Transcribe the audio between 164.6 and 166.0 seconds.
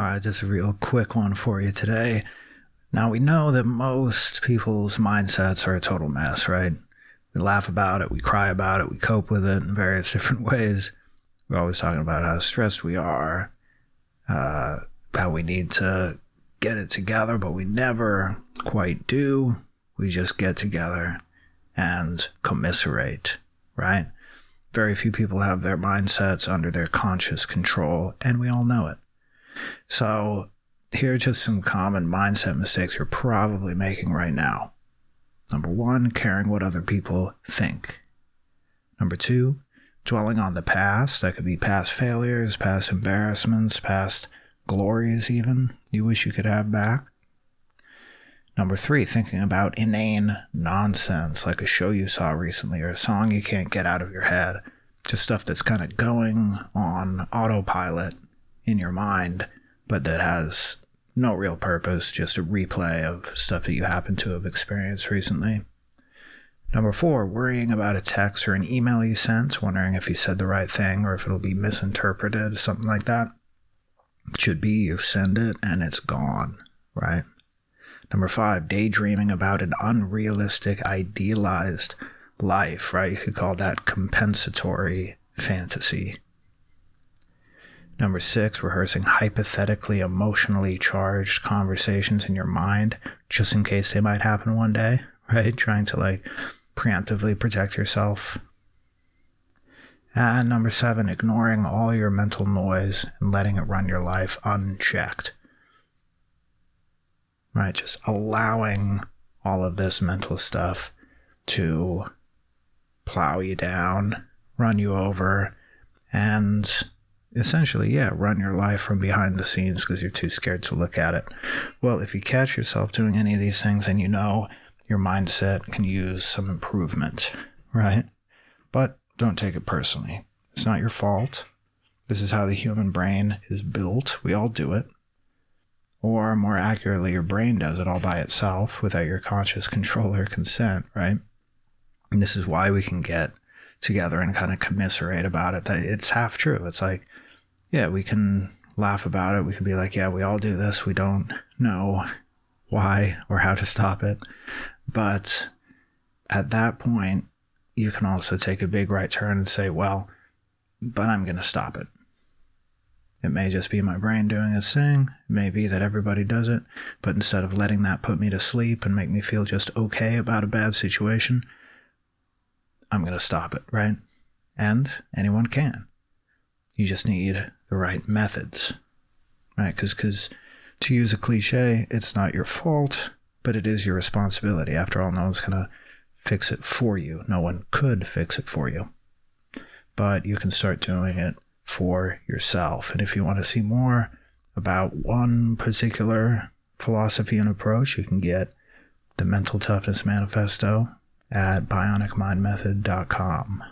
thing. It may be that